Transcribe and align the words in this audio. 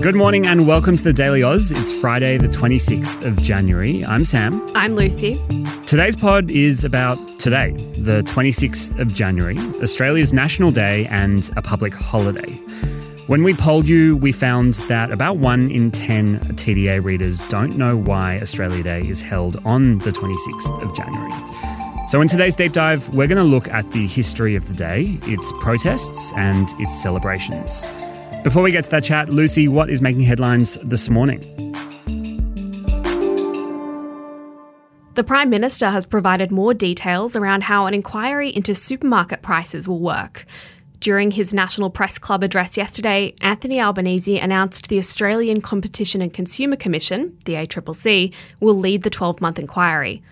Good 0.00 0.14
morning 0.14 0.46
and 0.46 0.66
welcome 0.66 0.96
to 0.96 1.04
the 1.04 1.12
Daily 1.12 1.42
Aus. 1.42 1.70
It's 1.70 1.92
Friday, 1.92 2.38
the 2.38 2.48
26th 2.48 3.22
of 3.22 3.42
January. 3.42 4.02
I'm 4.02 4.24
Sam. 4.24 4.66
I'm 4.74 4.94
Lucy. 4.94 5.38
Today's 5.84 6.16
pod 6.16 6.50
is 6.50 6.84
about 6.84 7.18
today, 7.38 7.72
the 7.98 8.22
26th 8.22 8.98
of 8.98 9.12
January, 9.12 9.58
Australia's 9.82 10.32
National 10.32 10.70
Day 10.70 11.06
and 11.08 11.50
a 11.58 11.60
public 11.60 11.92
holiday. 11.92 12.54
When 13.26 13.42
we 13.42 13.52
polled 13.52 13.86
you, 13.86 14.16
we 14.16 14.32
found 14.32 14.74
that 14.88 15.12
about 15.12 15.36
1 15.36 15.70
in 15.70 15.90
10 15.90 16.40
TDA 16.54 17.04
readers 17.04 17.46
don't 17.48 17.76
know 17.76 17.94
why 17.94 18.38
Australia 18.40 18.82
Day 18.82 19.06
is 19.06 19.20
held 19.20 19.56
on 19.66 19.98
the 19.98 20.12
26th 20.12 20.82
of 20.82 20.96
January. 20.96 21.32
So, 22.08 22.22
in 22.22 22.28
today's 22.28 22.56
deep 22.56 22.72
dive, 22.72 23.06
we're 23.10 23.28
going 23.28 23.36
to 23.36 23.44
look 23.44 23.68
at 23.68 23.90
the 23.92 24.06
history 24.06 24.56
of 24.56 24.66
the 24.66 24.74
day, 24.74 25.18
its 25.24 25.52
protests, 25.60 26.32
and 26.36 26.70
its 26.80 27.00
celebrations. 27.02 27.86
Before 28.42 28.62
we 28.62 28.72
get 28.72 28.84
to 28.84 28.90
that 28.92 29.04
chat, 29.04 29.28
Lucy, 29.28 29.68
what 29.68 29.90
is 29.90 30.00
making 30.00 30.22
headlines 30.22 30.78
this 30.82 31.10
morning? 31.10 31.40
The 35.14 35.22
Prime 35.22 35.50
Minister 35.50 35.90
has 35.90 36.06
provided 36.06 36.50
more 36.50 36.72
details 36.72 37.36
around 37.36 37.64
how 37.64 37.84
an 37.84 37.92
inquiry 37.92 38.48
into 38.48 38.74
supermarket 38.74 39.42
prices 39.42 39.86
will 39.86 40.00
work. 40.00 40.46
During 41.00 41.30
his 41.30 41.52
National 41.52 41.90
Press 41.90 42.16
Club 42.16 42.42
address 42.42 42.78
yesterday, 42.78 43.34
Anthony 43.42 43.78
Albanese 43.78 44.38
announced 44.38 44.88
the 44.88 44.96
Australian 44.96 45.60
Competition 45.60 46.22
and 46.22 46.32
Consumer 46.32 46.76
Commission, 46.76 47.36
the 47.44 47.54
ACCC, 47.54 48.34
will 48.60 48.74
lead 48.74 49.02
the 49.02 49.10
12 49.10 49.42
month 49.42 49.58
inquiry. 49.58 50.22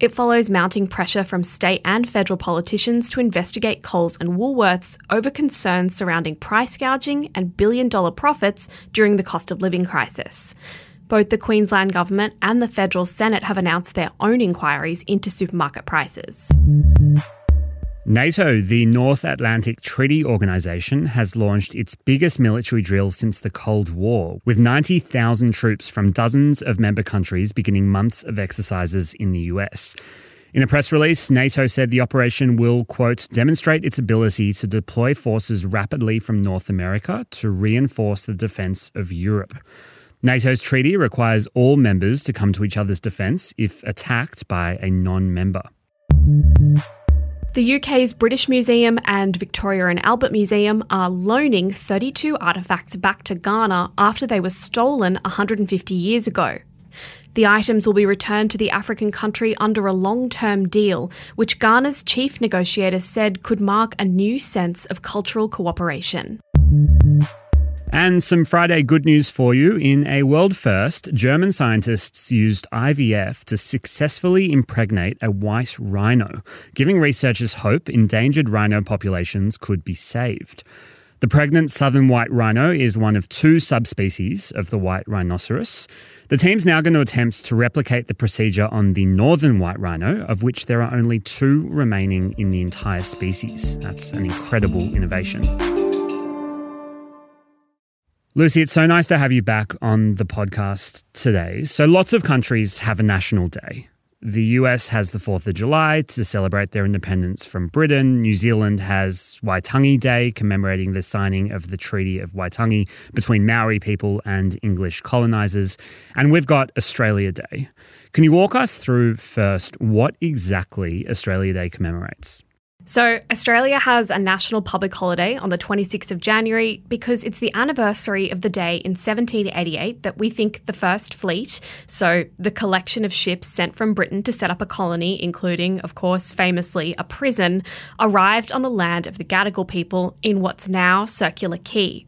It 0.00 0.12
follows 0.12 0.48
mounting 0.48 0.86
pressure 0.86 1.22
from 1.22 1.42
state 1.42 1.82
and 1.84 2.08
federal 2.08 2.38
politicians 2.38 3.10
to 3.10 3.20
investigate 3.20 3.82
Coles 3.82 4.16
and 4.18 4.30
Woolworths 4.30 4.96
over 5.10 5.30
concerns 5.30 5.94
surrounding 5.94 6.36
price 6.36 6.78
gouging 6.78 7.30
and 7.34 7.54
billion 7.54 7.90
dollar 7.90 8.10
profits 8.10 8.68
during 8.92 9.16
the 9.16 9.22
cost 9.22 9.50
of 9.50 9.60
living 9.60 9.84
crisis. 9.84 10.54
Both 11.08 11.28
the 11.28 11.36
Queensland 11.36 11.92
Government 11.92 12.32
and 12.40 12.62
the 12.62 12.68
Federal 12.68 13.04
Senate 13.04 13.42
have 13.42 13.58
announced 13.58 13.94
their 13.94 14.10
own 14.20 14.40
inquiries 14.40 15.04
into 15.06 15.28
supermarket 15.28 15.84
prices. 15.84 16.50
NATO, 18.10 18.60
the 18.60 18.86
North 18.86 19.24
Atlantic 19.24 19.82
Treaty 19.82 20.24
Organization, 20.24 21.06
has 21.06 21.36
launched 21.36 21.76
its 21.76 21.94
biggest 21.94 22.40
military 22.40 22.82
drill 22.82 23.12
since 23.12 23.38
the 23.38 23.50
Cold 23.50 23.90
War, 23.90 24.40
with 24.44 24.58
90,000 24.58 25.52
troops 25.52 25.88
from 25.88 26.10
dozens 26.10 26.60
of 26.60 26.80
member 26.80 27.04
countries 27.04 27.52
beginning 27.52 27.86
months 27.86 28.24
of 28.24 28.40
exercises 28.40 29.14
in 29.14 29.30
the 29.30 29.42
US. 29.42 29.94
In 30.54 30.60
a 30.60 30.66
press 30.66 30.90
release, 30.90 31.30
NATO 31.30 31.68
said 31.68 31.92
the 31.92 32.00
operation 32.00 32.56
will, 32.56 32.84
quote, 32.84 33.28
demonstrate 33.30 33.84
its 33.84 33.96
ability 33.96 34.54
to 34.54 34.66
deploy 34.66 35.14
forces 35.14 35.64
rapidly 35.64 36.18
from 36.18 36.42
North 36.42 36.68
America 36.68 37.24
to 37.30 37.48
reinforce 37.48 38.24
the 38.24 38.34
defense 38.34 38.90
of 38.96 39.12
Europe. 39.12 39.54
NATO's 40.24 40.60
treaty 40.60 40.96
requires 40.96 41.46
all 41.54 41.76
members 41.76 42.24
to 42.24 42.32
come 42.32 42.52
to 42.54 42.64
each 42.64 42.76
other's 42.76 42.98
defense 42.98 43.54
if 43.56 43.84
attacked 43.84 44.48
by 44.48 44.80
a 44.82 44.90
non 44.90 45.32
member. 45.32 45.62
The 47.52 47.74
UK's 47.74 48.12
British 48.12 48.48
Museum 48.48 49.00
and 49.06 49.34
Victoria 49.34 49.88
and 49.88 50.04
Albert 50.06 50.30
Museum 50.30 50.84
are 50.88 51.10
loaning 51.10 51.72
32 51.72 52.38
artefacts 52.38 53.00
back 53.00 53.24
to 53.24 53.34
Ghana 53.34 53.90
after 53.98 54.24
they 54.24 54.38
were 54.38 54.50
stolen 54.50 55.18
150 55.24 55.92
years 55.92 56.28
ago. 56.28 56.58
The 57.34 57.48
items 57.48 57.88
will 57.88 57.94
be 57.94 58.06
returned 58.06 58.52
to 58.52 58.58
the 58.58 58.70
African 58.70 59.10
country 59.10 59.56
under 59.56 59.88
a 59.88 59.92
long 59.92 60.28
term 60.28 60.68
deal, 60.68 61.10
which 61.34 61.58
Ghana's 61.58 62.04
chief 62.04 62.40
negotiator 62.40 63.00
said 63.00 63.42
could 63.42 63.60
mark 63.60 63.96
a 63.98 64.04
new 64.04 64.38
sense 64.38 64.86
of 64.86 65.02
cultural 65.02 65.48
cooperation. 65.48 66.38
And 67.92 68.22
some 68.22 68.44
Friday 68.44 68.84
good 68.84 69.04
news 69.04 69.28
for 69.28 69.52
you. 69.52 69.76
In 69.76 70.06
a 70.06 70.22
world 70.22 70.56
first, 70.56 71.12
German 71.12 71.50
scientists 71.50 72.30
used 72.30 72.68
IVF 72.72 73.42
to 73.44 73.56
successfully 73.56 74.52
impregnate 74.52 75.18
a 75.20 75.30
white 75.30 75.76
rhino, 75.78 76.42
giving 76.74 77.00
researchers 77.00 77.54
hope 77.54 77.88
endangered 77.88 78.48
rhino 78.48 78.80
populations 78.80 79.56
could 79.56 79.82
be 79.82 79.94
saved. 79.94 80.62
The 81.18 81.28
pregnant 81.28 81.70
southern 81.70 82.06
white 82.08 82.30
rhino 82.30 82.70
is 82.70 82.96
one 82.96 83.16
of 83.16 83.28
two 83.28 83.58
subspecies 83.58 84.52
of 84.52 84.70
the 84.70 84.78
white 84.78 85.06
rhinoceros. 85.06 85.88
The 86.28 86.36
team's 86.36 86.64
now 86.64 86.80
going 86.80 86.94
to 86.94 87.00
attempt 87.00 87.44
to 87.46 87.56
replicate 87.56 88.06
the 88.06 88.14
procedure 88.14 88.68
on 88.70 88.94
the 88.94 89.04
northern 89.04 89.58
white 89.58 89.80
rhino, 89.80 90.24
of 90.26 90.44
which 90.44 90.66
there 90.66 90.80
are 90.80 90.94
only 90.94 91.18
two 91.18 91.66
remaining 91.68 92.34
in 92.38 92.52
the 92.52 92.62
entire 92.62 93.02
species. 93.02 93.76
That's 93.78 94.12
an 94.12 94.24
incredible 94.24 94.94
innovation. 94.94 95.79
Lucy, 98.36 98.62
it's 98.62 98.70
so 98.70 98.86
nice 98.86 99.08
to 99.08 99.18
have 99.18 99.32
you 99.32 99.42
back 99.42 99.72
on 99.82 100.14
the 100.14 100.24
podcast 100.24 101.02
today. 101.14 101.64
So, 101.64 101.84
lots 101.84 102.12
of 102.12 102.22
countries 102.22 102.78
have 102.78 103.00
a 103.00 103.02
national 103.02 103.48
day. 103.48 103.88
The 104.22 104.44
US 104.44 104.86
has 104.86 105.10
the 105.10 105.18
4th 105.18 105.48
of 105.48 105.54
July 105.54 106.02
to 106.02 106.24
celebrate 106.24 106.70
their 106.70 106.84
independence 106.84 107.44
from 107.44 107.66
Britain. 107.66 108.22
New 108.22 108.36
Zealand 108.36 108.78
has 108.78 109.40
Waitangi 109.42 109.98
Day, 109.98 110.30
commemorating 110.30 110.92
the 110.92 111.02
signing 111.02 111.50
of 111.50 111.70
the 111.70 111.76
Treaty 111.76 112.20
of 112.20 112.30
Waitangi 112.30 112.88
between 113.14 113.46
Maori 113.46 113.80
people 113.80 114.22
and 114.24 114.56
English 114.62 115.02
colonisers. 115.02 115.76
And 116.14 116.30
we've 116.30 116.46
got 116.46 116.70
Australia 116.78 117.32
Day. 117.32 117.68
Can 118.12 118.22
you 118.22 118.30
walk 118.30 118.54
us 118.54 118.76
through 118.76 119.16
first 119.16 119.80
what 119.80 120.14
exactly 120.20 121.04
Australia 121.08 121.52
Day 121.52 121.68
commemorates? 121.68 122.44
So, 122.90 123.20
Australia 123.30 123.78
has 123.78 124.10
a 124.10 124.18
national 124.18 124.62
public 124.62 124.92
holiday 124.92 125.36
on 125.36 125.50
the 125.50 125.56
26th 125.56 126.10
of 126.10 126.18
January 126.18 126.82
because 126.88 127.22
it's 127.22 127.38
the 127.38 127.54
anniversary 127.54 128.30
of 128.30 128.40
the 128.40 128.48
day 128.48 128.78
in 128.78 128.94
1788 128.94 130.02
that 130.02 130.18
we 130.18 130.28
think 130.28 130.66
the 130.66 130.72
first 130.72 131.14
fleet, 131.14 131.60
so 131.86 132.24
the 132.36 132.50
collection 132.50 133.04
of 133.04 133.12
ships 133.12 133.46
sent 133.46 133.76
from 133.76 133.94
Britain 133.94 134.24
to 134.24 134.32
set 134.32 134.50
up 134.50 134.60
a 134.60 134.66
colony, 134.66 135.22
including, 135.22 135.78
of 135.82 135.94
course, 135.94 136.32
famously 136.32 136.96
a 136.98 137.04
prison, 137.04 137.62
arrived 138.00 138.50
on 138.50 138.62
the 138.62 138.68
land 138.68 139.06
of 139.06 139.18
the 139.18 139.24
Gadigal 139.24 139.68
people 139.68 140.16
in 140.24 140.40
what's 140.40 140.68
now 140.68 141.04
Circular 141.04 141.58
Quay. 141.58 142.06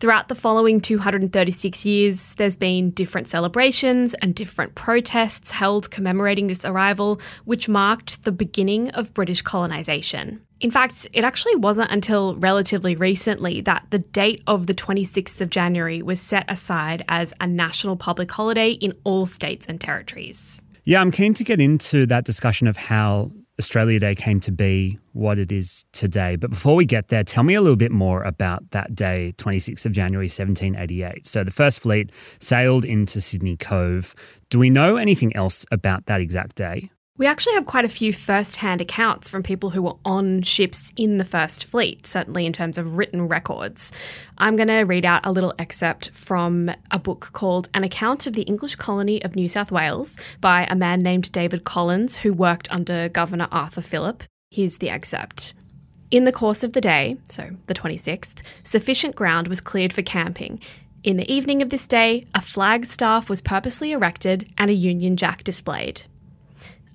Throughout 0.00 0.28
the 0.28 0.36
following 0.36 0.80
236 0.80 1.84
years, 1.84 2.34
there's 2.34 2.54
been 2.54 2.90
different 2.90 3.28
celebrations 3.28 4.14
and 4.14 4.32
different 4.32 4.76
protests 4.76 5.50
held 5.50 5.90
commemorating 5.90 6.46
this 6.46 6.64
arrival, 6.64 7.20
which 7.46 7.68
marked 7.68 8.22
the 8.22 8.30
beginning 8.30 8.90
of 8.90 9.12
British 9.12 9.42
colonisation. 9.42 10.40
In 10.60 10.70
fact, 10.70 11.08
it 11.12 11.24
actually 11.24 11.56
wasn't 11.56 11.90
until 11.90 12.36
relatively 12.36 12.94
recently 12.94 13.60
that 13.62 13.86
the 13.90 13.98
date 13.98 14.40
of 14.46 14.68
the 14.68 14.74
26th 14.74 15.40
of 15.40 15.50
January 15.50 16.00
was 16.00 16.20
set 16.20 16.44
aside 16.48 17.04
as 17.08 17.34
a 17.40 17.48
national 17.48 17.96
public 17.96 18.30
holiday 18.30 18.70
in 18.70 18.92
all 19.02 19.26
states 19.26 19.66
and 19.68 19.80
territories. 19.80 20.60
Yeah, 20.84 21.00
I'm 21.00 21.10
keen 21.10 21.34
to 21.34 21.42
get 21.42 21.60
into 21.60 22.06
that 22.06 22.24
discussion 22.24 22.68
of 22.68 22.76
how 22.76 23.32
Australia 23.58 23.98
Day 23.98 24.14
came 24.14 24.40
to 24.40 24.52
be 24.52 24.98
what 25.12 25.38
it 25.38 25.50
is 25.50 25.84
today. 25.92 26.36
But 26.36 26.50
before 26.50 26.76
we 26.76 26.84
get 26.84 27.08
there, 27.08 27.24
tell 27.24 27.42
me 27.42 27.54
a 27.54 27.60
little 27.60 27.76
bit 27.76 27.90
more 27.90 28.22
about 28.22 28.70
that 28.70 28.94
day, 28.94 29.34
26th 29.38 29.84
of 29.84 29.92
January 29.92 30.26
1788. 30.26 31.26
So 31.26 31.42
the 31.42 31.50
first 31.50 31.80
fleet 31.80 32.12
sailed 32.40 32.84
into 32.84 33.20
Sydney 33.20 33.56
Cove. 33.56 34.14
Do 34.50 34.58
we 34.58 34.70
know 34.70 34.96
anything 34.96 35.34
else 35.34 35.66
about 35.72 36.06
that 36.06 36.20
exact 36.20 36.56
day? 36.56 36.90
We 37.18 37.26
actually 37.26 37.54
have 37.54 37.66
quite 37.66 37.84
a 37.84 37.88
few 37.88 38.12
first 38.12 38.58
hand 38.58 38.80
accounts 38.80 39.28
from 39.28 39.42
people 39.42 39.70
who 39.70 39.82
were 39.82 39.96
on 40.04 40.42
ships 40.42 40.92
in 40.96 41.18
the 41.18 41.24
First 41.24 41.64
Fleet, 41.64 42.06
certainly 42.06 42.46
in 42.46 42.52
terms 42.52 42.78
of 42.78 42.96
written 42.96 43.26
records. 43.26 43.90
I'm 44.38 44.54
going 44.54 44.68
to 44.68 44.82
read 44.82 45.04
out 45.04 45.26
a 45.26 45.32
little 45.32 45.52
excerpt 45.58 46.10
from 46.10 46.70
a 46.92 46.98
book 47.00 47.30
called 47.32 47.68
An 47.74 47.82
Account 47.82 48.28
of 48.28 48.34
the 48.34 48.42
English 48.42 48.76
Colony 48.76 49.20
of 49.24 49.34
New 49.34 49.48
South 49.48 49.72
Wales 49.72 50.16
by 50.40 50.68
a 50.70 50.76
man 50.76 51.00
named 51.00 51.32
David 51.32 51.64
Collins, 51.64 52.18
who 52.18 52.32
worked 52.32 52.70
under 52.70 53.08
Governor 53.08 53.48
Arthur 53.50 53.82
Phillip. 53.82 54.22
Here's 54.52 54.78
the 54.78 54.88
excerpt. 54.88 55.54
In 56.12 56.22
the 56.22 56.30
course 56.30 56.62
of 56.62 56.72
the 56.72 56.80
day, 56.80 57.16
so 57.28 57.50
the 57.66 57.74
26th, 57.74 58.42
sufficient 58.62 59.16
ground 59.16 59.48
was 59.48 59.60
cleared 59.60 59.92
for 59.92 60.02
camping. 60.02 60.60
In 61.02 61.16
the 61.16 61.30
evening 61.30 61.62
of 61.62 61.70
this 61.70 61.84
day, 61.84 62.22
a 62.32 62.40
flag 62.40 62.84
staff 62.86 63.28
was 63.28 63.40
purposely 63.40 63.90
erected 63.90 64.48
and 64.56 64.70
a 64.70 64.74
Union 64.74 65.16
Jack 65.16 65.42
displayed. 65.42 66.02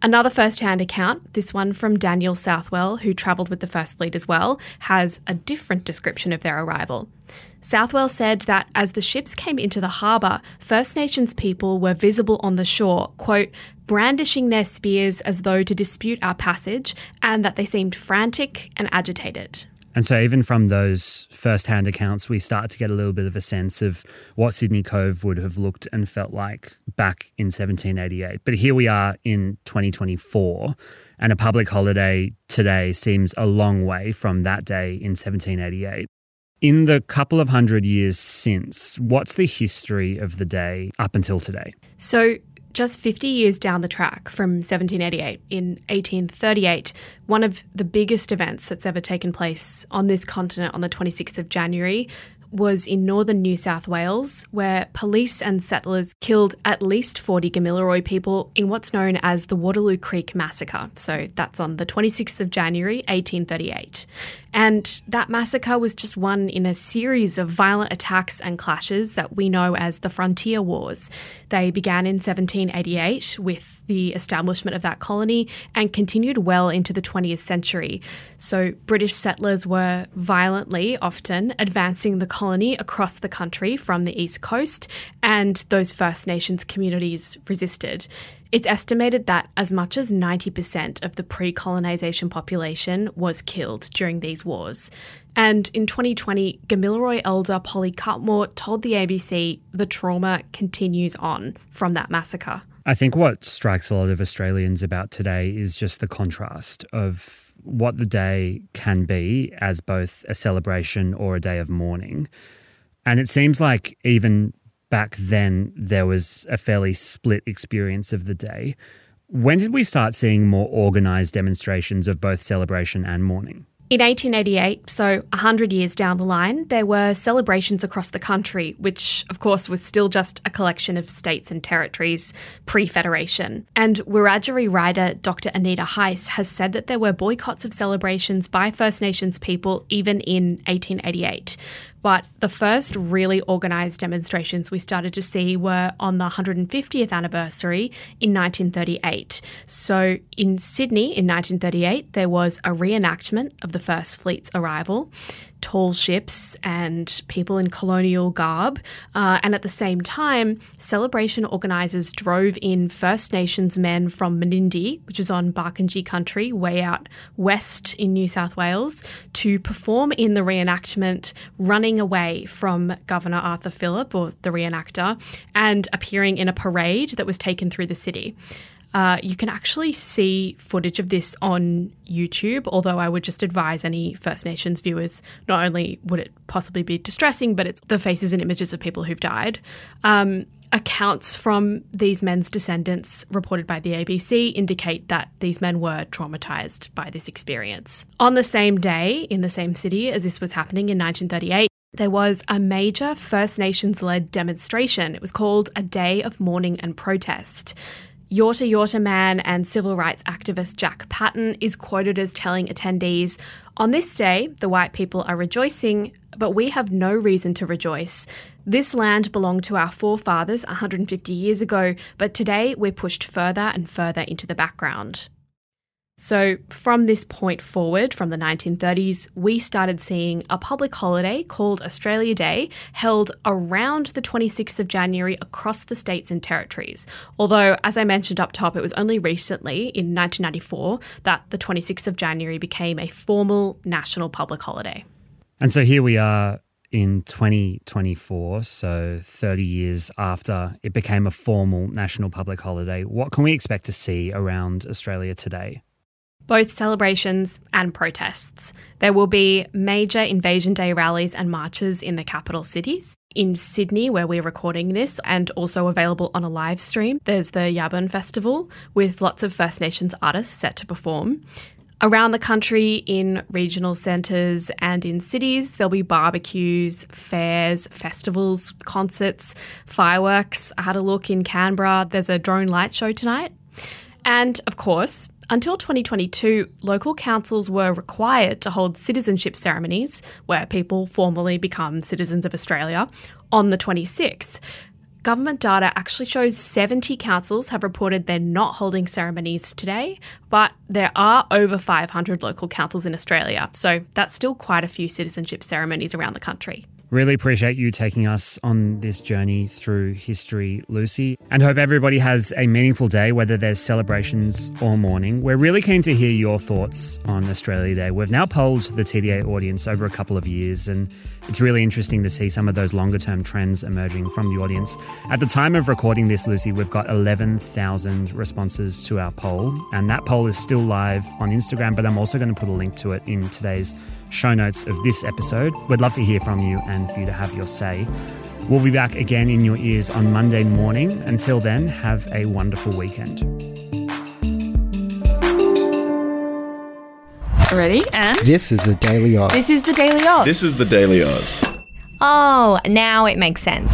Another 0.06 0.30
first 0.30 0.60
hand 0.60 0.82
account, 0.82 1.34
this 1.34 1.54
one 1.54 1.72
from 1.72 1.98
Daniel 1.98 2.36
Southwell, 2.36 2.98
who 2.98 3.14
travelled 3.14 3.48
with 3.48 3.62
the 3.62 3.68
First 3.68 3.98
Fleet 3.98 4.16
as 4.16 4.28
well, 4.28 4.60
has 4.80 5.22
a 5.28 5.34
different 5.34 5.86
description 5.86 6.34
of 6.34 6.42
their 6.42 6.62
arrival. 6.62 7.08
Southwell 7.62 8.10
said 8.10 8.42
that 8.42 8.68
as 8.76 8.92
the 8.92 9.02
ships 9.02 9.34
came 9.34 9.58
into 9.58 9.80
the 9.80 9.88
harbour, 9.88 10.42
First 10.60 10.98
Nations 10.98 11.34
people 11.34 11.80
were 11.80 11.94
visible 11.94 12.42
on 12.44 12.58
the 12.58 12.66
shore, 12.66 13.12
quote, 13.18 13.48
brandishing 13.88 14.50
their 14.50 14.66
spears 14.66 15.22
as 15.22 15.44
though 15.44 15.64
to 15.64 15.74
dispute 15.74 16.20
our 16.22 16.36
passage, 16.36 16.96
and 17.22 17.46
that 17.46 17.56
they 17.56 17.64
seemed 17.64 17.96
frantic 17.96 18.72
and 18.76 18.90
agitated. 18.92 19.66
And 19.96 20.06
so, 20.06 20.20
even 20.20 20.42
from 20.42 20.70
those 20.70 21.28
first 21.32 21.68
hand 21.68 21.88
accounts, 21.88 22.28
we 22.28 22.40
start 22.40 22.72
to 22.72 22.78
get 22.78 22.90
a 22.90 22.94
little 22.94 23.14
bit 23.14 23.26
of 23.26 23.36
a 23.36 23.42
sense 23.42 23.82
of 23.82 24.04
what 24.36 24.56
Sydney 24.56 24.82
Cove 24.82 25.24
would 25.24 25.38
have 25.38 25.58
looked 25.58 25.88
and 25.94 26.10
felt 26.10 26.34
like 26.34 26.76
back 26.96 27.32
in 27.38 27.46
1788. 27.46 28.40
But 28.44 28.56
here 28.56 28.74
we 28.74 28.88
are 28.88 29.16
in 29.24 29.58
2024, 29.66 30.76
and 31.20 31.32
a 31.32 31.36
public 31.36 31.70
holiday 31.70 32.32
today 32.48 32.92
seems 32.94 33.34
a 33.38 33.46
long 33.46 33.86
way 33.86 34.12
from 34.12 34.44
that 34.44 34.66
day 34.66 34.96
in 34.96 35.12
1788. 35.12 36.08
In 36.62 36.86
the 36.86 37.02
couple 37.02 37.42
of 37.42 37.50
hundred 37.50 37.86
years 37.86 38.18
since, 38.18 38.98
what's 38.98 39.34
the 39.34 39.46
history 39.46 40.18
of 40.18 40.38
the 40.38 40.46
day 40.46 40.92
up 40.98 41.14
until 41.14 41.40
today? 41.40 41.74
So, 41.98 42.38
just 42.74 43.00
50 43.00 43.28
years 43.28 43.60
down 43.60 43.82
the 43.82 43.88
track 43.88 44.30
from 44.30 44.56
1788, 44.56 45.42
in 45.50 45.70
1838, 45.90 46.94
one 47.28 47.44
of 47.44 47.64
the 47.74 47.84
biggest 47.84 48.32
events 48.32 48.66
that's 48.66 48.86
ever 48.86 49.00
taken 49.00 49.32
place 49.32 49.86
on 49.92 50.08
this 50.08 50.26
continent 50.26 50.74
on 50.74 50.82
the 50.82 50.90
26th 50.90 51.38
of 51.38 51.50
January 51.50 52.10
was 52.54 52.86
in 52.86 53.06
northern 53.06 53.42
New 53.42 53.58
South 53.58 53.88
Wales, 53.88 54.46
where 54.52 54.88
police 54.94 55.42
and 55.42 55.64
settlers 55.64 56.14
killed 56.20 56.56
at 56.66 56.82
least 56.82 57.20
40 57.20 57.50
Gamilaroi 57.50 58.06
people 58.06 58.52
in 58.56 58.70
what's 58.70 58.94
known 58.94 59.18
as 59.24 59.48
the 59.48 59.56
Waterloo 59.56 59.98
Creek 59.98 60.36
Massacre. 60.36 60.90
So 60.96 61.28
that's 61.34 61.60
on 61.60 61.78
the 61.78 61.86
26th 61.86 62.40
of 62.40 62.52
January, 62.52 62.98
1838. 63.08 64.06
And 64.54 65.02
that 65.08 65.30
massacre 65.30 65.80
was 65.80 65.96
just 65.96 66.16
one 66.16 66.48
in 66.48 66.68
a 66.68 66.76
series 66.76 67.40
of 67.40 67.50
violent 67.50 67.92
attacks 67.92 68.40
and 68.40 68.60
clashes 68.60 69.16
that 69.16 69.36
we 69.36 69.50
know 69.50 69.76
as 69.76 70.00
the 70.00 70.10
Frontier 70.10 70.62
Wars. 70.62 71.10
They 71.50 71.72
began 71.72 72.06
in 72.06 72.18
1788 72.18 73.40
with 73.40 73.82
the 73.88 74.14
establishment 74.14 74.76
of 74.76 74.84
that 74.84 75.00
colony 75.00 75.48
and 75.74 75.92
continued 75.92 76.38
well 76.38 76.70
into 76.70 76.94
the 76.94 77.02
20th 77.02 77.40
century. 77.40 78.04
So 78.38 78.74
British 78.86 79.16
settlers 79.16 79.66
were 79.66 80.06
violently, 80.16 80.98
often, 81.00 81.56
advancing 81.58 82.20
the 82.20 82.28
colony 82.28 82.43
across 82.52 83.20
the 83.20 83.30
country 83.30 83.78
from 83.78 84.04
the 84.04 84.22
east 84.22 84.42
coast, 84.42 84.88
and 85.22 85.64
those 85.70 85.92
First 85.92 86.28
Nations 86.28 86.64
communities 86.64 87.38
resisted. 87.48 88.08
It's 88.52 88.68
estimated 88.68 89.26
that 89.28 89.50
as 89.58 89.72
much 89.72 89.98
as 89.98 90.12
90% 90.12 91.04
of 91.04 91.16
the 91.16 91.24
pre 91.24 91.52
colonisation 91.52 92.30
population 92.30 93.10
was 93.16 93.42
killed 93.42 93.90
during 93.94 94.20
these 94.20 94.46
wars. 94.46 94.92
And 95.36 95.72
in 95.74 95.88
2020, 95.88 96.60
Gamilaroi 96.68 97.22
elder 97.24 97.60
Polly 97.60 97.92
Cutmore 97.92 98.54
told 98.56 98.82
the 98.82 98.94
ABC 98.94 99.60
the 99.72 99.86
trauma 99.86 100.42
continues 100.52 101.16
on 101.16 101.56
from 101.72 101.94
that 101.94 102.12
massacre. 102.12 102.62
I 102.86 102.94
think 102.94 103.16
what 103.16 103.46
strikes 103.46 103.90
a 103.90 103.96
lot 103.96 104.10
of 104.10 104.20
Australians 104.20 104.84
about 104.84 105.10
today 105.10 105.50
is 105.50 105.76
just 105.76 106.02
the 106.02 106.08
contrast 106.08 106.86
of 106.92 107.43
what 107.64 107.98
the 107.98 108.06
day 108.06 108.62
can 108.74 109.06
be 109.06 109.54
as 109.60 109.82
both 109.82 110.26
a 110.28 110.36
celebration 110.36 111.14
or 111.14 111.36
a 111.36 111.40
day 111.40 111.60
of 111.60 111.70
mourning. 111.70 112.28
And 113.06 113.20
it 113.20 113.30
seems 113.30 113.60
like 113.60 113.98
even 114.04 114.54
back 114.90 115.16
then 115.18 115.74
there 115.76 116.06
was 116.06 116.46
a 116.50 116.58
fairly 116.58 116.94
split 116.94 117.44
experience 117.46 118.14
of 118.14 118.26
the 118.26 118.36
day. 118.36 118.76
When 119.28 119.58
did 119.58 119.74
we 119.74 119.84
start 119.84 120.14
seeing 120.14 120.46
more 120.48 120.68
organised 120.70 121.34
demonstrations 121.34 122.08
of 122.08 122.22
both 122.22 122.42
celebration 122.42 123.04
and 123.06 123.24
mourning? 123.24 123.66
In 123.94 124.00
1888, 124.00 124.90
so 124.90 125.22
100 125.34 125.72
years 125.72 125.94
down 125.94 126.18
the 126.18 126.26
line, 126.26 126.68
there 126.70 126.84
were 126.84 127.14
celebrations 127.14 127.84
across 127.84 128.10
the 128.10 128.18
country, 128.18 128.76
which, 128.80 129.24
of 129.30 129.40
course, 129.40 129.70
was 129.70 129.84
still 129.84 130.10
just 130.10 130.42
a 130.48 130.50
collection 130.50 130.98
of 130.98 131.12
states 131.12 131.52
and 131.52 131.64
territories 131.64 132.34
pre 132.66 132.88
Federation. 132.88 133.68
And 133.76 133.98
Wiradjuri 134.08 134.68
writer 134.68 135.14
Dr. 135.14 135.52
Anita 135.54 135.84
Heiss 135.84 136.26
has 136.26 136.50
said 136.50 136.74
that 136.74 136.88
there 136.88 136.98
were 136.98 137.14
boycotts 137.14 137.66
of 137.66 137.72
celebrations 137.72 138.48
by 138.48 138.72
First 138.72 139.00
Nations 139.00 139.38
people 139.38 139.86
even 139.90 140.22
in 140.22 140.54
1888. 140.66 141.56
But 142.04 142.26
the 142.42 142.50
first 142.50 142.98
really 142.98 143.42
organised 143.44 144.02
demonstrations 144.02 144.70
we 144.70 144.78
started 144.78 145.14
to 145.14 145.22
see 145.22 145.56
were 145.56 145.94
on 146.02 146.18
the 146.18 146.28
150th 146.28 147.12
anniversary 147.14 147.92
in 148.20 148.34
1938. 148.34 149.42
So 149.66 150.18
in 150.36 150.58
Sydney 150.58 151.18
in 151.18 151.26
1938, 151.26 152.12
there 152.12 152.28
was 152.28 152.60
a 152.66 152.72
reenactment 152.72 153.54
of 153.62 153.72
the 153.72 153.80
First 153.84 154.22
Fleet's 154.22 154.50
arrival 154.56 155.12
tall 155.64 155.94
ships 155.94 156.58
and 156.62 157.22
people 157.30 157.58
in 157.58 157.70
colonial 157.70 158.30
garb. 158.30 158.80
Uh, 159.16 159.40
and 159.42 159.56
at 159.56 159.62
the 159.62 159.70
same 159.70 160.02
time, 160.02 160.60
celebration 160.78 161.46
organisers 161.46 162.12
drove 162.12 162.58
in 162.62 162.90
First 162.90 163.32
Nations 163.32 163.78
men 163.78 164.10
from 164.10 164.40
Menindee, 164.40 165.00
which 165.08 165.22
is 165.22 165.32
on 165.32 165.54
Barkindji 165.54 166.06
country, 166.06 166.52
way 166.52 166.82
out 166.82 167.08
west 167.38 167.96
in 167.96 168.12
New 168.12 168.28
South 168.28 168.58
Wales, 168.58 169.04
to 169.34 169.58
perform 169.58 170.12
in 170.12 170.34
the 170.34 170.42
reenactment, 170.42 171.32
running 171.58 171.98
away 171.98 172.46
from 172.46 172.94
Governor 173.08 173.38
Arthur 173.38 173.70
Phillip, 173.70 174.14
or 174.14 174.34
the 174.42 174.50
reenactor, 174.50 175.18
and 175.56 175.88
appearing 175.94 176.38
in 176.38 176.50
a 176.50 176.54
parade 176.54 177.12
that 177.12 177.26
was 177.26 177.38
taken 177.38 177.70
through 177.70 177.88
the 177.88 177.96
city. 177.96 178.36
Uh, 178.94 179.18
you 179.24 179.36
can 179.36 179.50
actually 179.50 179.92
see 179.92 180.56
footage 180.60 181.00
of 181.00 181.10
this 181.10 181.36
on 181.42 181.92
YouTube, 182.08 182.68
although 182.68 183.00
I 183.00 183.10
would 183.10 183.24
just 183.24 183.42
advise 183.42 183.84
any 183.84 184.14
First 184.14 184.46
Nations 184.46 184.82
viewers 184.82 185.22
not 185.48 185.66
only 185.66 186.00
would 186.06 186.20
it 186.20 186.32
possibly 186.48 186.84
be 186.84 186.98
distressing, 186.98 187.56
but 187.56 187.66
it's 187.66 187.82
the 187.88 187.98
faces 187.98 188.34
and 188.34 188.42
images 188.42 188.74
of 188.74 188.80
people 188.80 189.04
who've 189.04 189.20
died. 189.20 189.60
Um, 190.04 190.46
accounts 190.74 191.36
from 191.36 191.84
these 191.92 192.24
men's 192.24 192.50
descendants 192.50 193.26
reported 193.32 193.68
by 193.68 193.80
the 193.80 193.94
ABC 193.94 194.54
indicate 194.56 195.08
that 195.08 195.30
these 195.40 195.62
men 195.62 195.80
were 195.80 196.06
traumatized 196.06 196.94
by 196.96 197.10
this 197.12 197.28
experience. 197.28 198.08
On 198.20 198.34
the 198.34 198.44
same 198.44 198.80
day, 198.80 199.28
in 199.30 199.42
the 199.42 199.50
same 199.50 199.76
city 199.76 200.12
as 200.12 200.24
this 200.24 200.42
was 200.42 200.52
happening 200.52 200.90
in 200.90 200.98
1938, 200.98 201.70
there 201.96 202.10
was 202.10 202.44
a 202.48 202.60
major 202.60 203.14
First 203.14 203.60
Nations 203.60 204.02
led 204.02 204.32
demonstration. 204.32 205.14
It 205.14 205.22
was 205.22 205.32
called 205.32 205.70
a 205.76 205.84
Day 205.84 206.24
of 206.24 206.40
Mourning 206.40 206.80
and 206.80 206.98
Protest. 206.98 207.76
Yorta 208.34 208.68
Yorta 208.68 209.00
man 209.00 209.42
and 209.42 209.68
civil 209.68 209.96
rights 209.96 210.24
activist 210.24 210.76
Jack 210.76 211.08
Patten 211.08 211.56
is 211.62 211.76
quoted 211.76 212.18
as 212.18 212.34
telling 212.34 212.66
attendees 212.66 213.38
On 213.78 213.92
this 213.92 214.16
day, 214.16 214.48
the 214.60 214.68
white 214.68 214.92
people 214.92 215.22
are 215.28 215.36
rejoicing, 215.36 216.14
but 216.36 216.50
we 216.50 216.72
have 216.72 216.92
no 216.92 217.14
reason 217.14 217.54
to 217.54 217.68
rejoice. 217.68 218.26
This 218.66 218.96
land 218.96 219.32
belonged 219.32 219.66
to 219.66 219.76
our 219.76 219.92
forefathers 219.92 220.66
150 220.66 221.32
years 221.32 221.62
ago, 221.62 221.94
but 222.18 222.34
today 222.34 222.74
we're 222.74 222.92
pushed 222.92 223.24
further 223.24 223.72
and 223.76 223.88
further 223.88 224.22
into 224.22 224.48
the 224.48 224.56
background. 224.56 225.30
So, 226.16 226.58
from 226.70 227.08
this 227.08 227.24
point 227.24 227.60
forward, 227.60 228.14
from 228.14 228.30
the 228.30 228.38
1930s, 228.38 229.28
we 229.34 229.58
started 229.58 230.00
seeing 230.00 230.44
a 230.48 230.60
public 230.60 230.94
holiday 230.94 231.42
called 231.42 231.82
Australia 231.82 232.36
Day 232.36 232.70
held 232.92 233.32
around 233.46 234.08
the 234.08 234.22
26th 234.22 234.78
of 234.78 234.88
January 234.88 235.40
across 235.42 235.86
the 235.86 235.96
states 235.96 236.30
and 236.30 236.44
territories. 236.44 237.08
Although, 237.40 237.78
as 237.84 237.98
I 237.98 238.04
mentioned 238.04 238.40
up 238.40 238.52
top, 238.52 238.76
it 238.76 238.82
was 238.82 238.94
only 238.94 239.18
recently, 239.18 239.88
in 239.88 240.14
1994, 240.14 241.00
that 241.24 241.44
the 241.50 241.58
26th 241.58 242.06
of 242.06 242.16
January 242.16 242.60
became 242.60 243.00
a 243.00 243.08
formal 243.08 243.80
national 243.84 244.30
public 244.30 244.62
holiday. 244.62 245.04
And 245.60 245.72
so 245.72 245.84
here 245.84 246.04
we 246.04 246.18
are 246.18 246.60
in 246.92 247.24
2024, 247.24 248.64
so 248.64 249.20
30 249.24 249.64
years 249.64 250.12
after 250.20 250.78
it 250.84 250.94
became 250.94 251.26
a 251.26 251.32
formal 251.32 251.88
national 251.88 252.30
public 252.30 252.62
holiday. 252.62 253.04
What 253.04 253.32
can 253.32 253.44
we 253.44 253.52
expect 253.52 253.86
to 253.86 253.92
see 253.92 254.32
around 254.32 254.86
Australia 254.88 255.34
today? 255.34 255.82
Both 256.48 256.74
celebrations 256.74 257.60
and 257.74 257.94
protests. 257.94 258.74
There 259.00 259.14
will 259.14 259.28
be 259.28 259.66
major 259.74 260.22
Invasion 260.22 260.74
Day 260.74 260.94
rallies 260.94 261.34
and 261.36 261.50
marches 261.50 262.02
in 262.02 262.16
the 262.16 262.24
capital 262.24 262.64
cities. 262.64 263.16
In 263.36 263.56
Sydney, 263.56 264.10
where 264.10 264.28
we're 264.28 264.44
recording 264.44 264.94
this, 264.94 265.20
and 265.24 265.50
also 265.52 265.88
available 265.88 266.30
on 266.34 266.44
a 266.44 266.50
live 266.50 266.80
stream, 266.80 267.20
there's 267.26 267.52
the 267.52 267.60
Yabun 267.60 268.10
Festival 268.10 268.70
with 268.94 269.22
lots 269.22 269.44
of 269.44 269.54
First 269.54 269.82
Nations 269.82 270.14
artists 270.22 270.56
set 270.56 270.76
to 270.78 270.86
perform. 270.86 271.42
Around 272.02 272.32
the 272.32 272.40
country, 272.40 272.96
in 272.96 273.44
regional 273.50 273.96
centres 273.96 274.70
and 274.80 275.06
in 275.06 275.22
cities, 275.22 275.72
there'll 275.72 275.90
be 275.90 276.02
barbecues, 276.02 277.06
fairs, 277.06 277.88
festivals, 277.88 278.74
concerts, 278.84 279.56
fireworks. 279.86 280.74
I 280.78 280.82
had 280.82 280.98
a 280.98 281.02
look 281.02 281.30
in 281.30 281.46
Canberra. 281.46 282.06
There's 282.10 282.30
a 282.30 282.38
drone 282.38 282.68
light 282.68 282.94
show 282.94 283.14
tonight. 283.14 283.54
And 284.26 284.60
of 284.68 284.76
course, 284.76 285.30
until 285.54 285.78
2022, 285.78 286.68
local 286.82 287.14
councils 287.14 287.70
were 287.70 287.94
required 287.94 288.60
to 288.62 288.72
hold 288.72 288.98
citizenship 288.98 289.56
ceremonies 289.56 290.24
where 290.48 290.66
people 290.66 291.06
formally 291.06 291.60
become 291.60 292.02
citizens 292.02 292.44
of 292.44 292.56
Australia 292.56 293.08
on 293.52 293.70
the 293.70 293.78
26th. 293.78 294.60
government 295.22 295.60
data 295.60 295.94
actually 295.96 296.26
shows 296.26 296.58
70 296.58 297.16
councils 297.18 297.70
have 297.70 297.84
reported 297.84 298.26
they're 298.26 298.40
not 298.40 298.74
holding 298.74 299.06
ceremonies 299.06 299.76
today, 299.76 300.20
but 300.50 300.72
there 300.90 301.12
are 301.16 301.46
over 301.52 301.78
500 301.78 302.42
local 302.42 302.68
councils 302.68 303.06
in 303.06 303.14
Australia, 303.14 303.70
so 303.74 304.02
that's 304.16 304.34
still 304.34 304.56
quite 304.56 304.84
a 304.84 304.88
few 304.88 305.08
citizenship 305.08 305.64
ceremonies 305.64 306.16
around 306.16 306.34
the 306.34 306.40
country. 306.40 306.88
Really 307.14 307.36
appreciate 307.36 307.78
you 307.78 307.92
taking 307.92 308.26
us 308.26 308.58
on 308.64 309.00
this 309.02 309.22
journey 309.22 309.68
through 309.68 310.14
history, 310.14 310.84
Lucy, 310.88 311.38
and 311.52 311.62
hope 311.62 311.78
everybody 311.78 312.18
has 312.18 312.52
a 312.58 312.66
meaningful 312.66 313.08
day, 313.08 313.32
whether 313.32 313.56
there's 313.56 313.80
celebrations 313.80 314.72
or 314.82 314.98
mourning. 314.98 315.44
We're 315.44 315.56
really 315.56 315.84
keen 315.84 316.02
to 316.02 316.16
hear 316.16 316.32
your 316.32 316.58
thoughts 316.58 317.20
on 317.26 317.48
Australia 317.52 317.94
Day. 317.94 318.10
We've 318.10 318.32
now 318.32 318.48
polled 318.48 318.86
the 318.96 319.04
TDA 319.04 319.48
audience 319.48 319.88
over 319.88 320.08
a 320.08 320.10
couple 320.10 320.38
of 320.38 320.48
years, 320.48 320.88
and 320.88 321.08
it's 321.48 321.62
really 321.62 321.84
interesting 321.84 322.24
to 322.24 322.32
see 322.32 322.50
some 322.50 322.68
of 322.68 322.74
those 322.74 322.94
longer 322.94 323.20
term 323.20 323.44
trends 323.44 323.84
emerging 323.84 324.32
from 324.32 324.52
the 324.52 324.60
audience. 324.60 324.98
At 325.30 325.40
the 325.40 325.46
time 325.46 325.76
of 325.76 325.88
recording 325.88 326.30
this, 326.30 326.48
Lucy, 326.48 326.72
we've 326.72 326.90
got 326.90 327.08
11,000 327.12 328.34
responses 328.34 329.06
to 329.06 329.20
our 329.20 329.32
poll, 329.32 329.80
and 329.94 330.10
that 330.10 330.26
poll 330.26 330.48
is 330.48 330.58
still 330.58 330.80
live 330.80 331.28
on 331.40 331.52
Instagram, 331.52 331.96
but 331.96 332.08
I'm 332.08 332.18
also 332.18 332.40
going 332.40 332.52
to 332.52 332.60
put 332.60 332.70
a 332.70 332.72
link 332.72 332.96
to 332.96 333.12
it 333.12 333.22
in 333.28 333.48
today's 333.50 333.94
show 334.34 334.54
notes 334.54 334.86
of 334.88 335.02
this 335.04 335.24
episode. 335.24 335.74
We'd 335.90 336.02
love 336.02 336.14
to 336.16 336.24
hear 336.24 336.40
from 336.40 336.60
you 336.60 336.80
and 336.88 337.10
for 337.12 337.20
you 337.20 337.26
to 337.26 337.34
have 337.34 337.54
your 337.54 337.68
say. 337.68 338.08
We'll 338.70 338.84
be 338.84 338.92
back 338.92 339.16
again 339.16 339.50
in 339.50 339.64
your 339.66 339.78
ears 339.78 340.10
on 340.10 340.32
Monday 340.32 340.64
morning. 340.64 341.22
Until 341.24 341.60
then, 341.60 341.88
have 341.88 342.28
a 342.32 342.46
wonderful 342.46 342.94
weekend. 342.96 343.42
Ready? 347.72 348.02
And 348.14 348.38
This 348.40 348.72
is 348.72 348.80
the 348.84 348.96
Daily 348.96 349.36
Aus. 349.38 349.52
this 349.52 349.70
is 349.70 349.82
the 349.84 349.94
Daily 349.94 350.28
Aus. 350.28 350.46
This 350.46 350.62
is 350.62 350.78
the 350.78 350.86
Daily 350.86 351.24
Aus. 351.24 351.64
Oh, 352.22 352.80
now 352.86 353.26
it 353.26 353.38
makes 353.38 353.62
sense. 353.62 353.92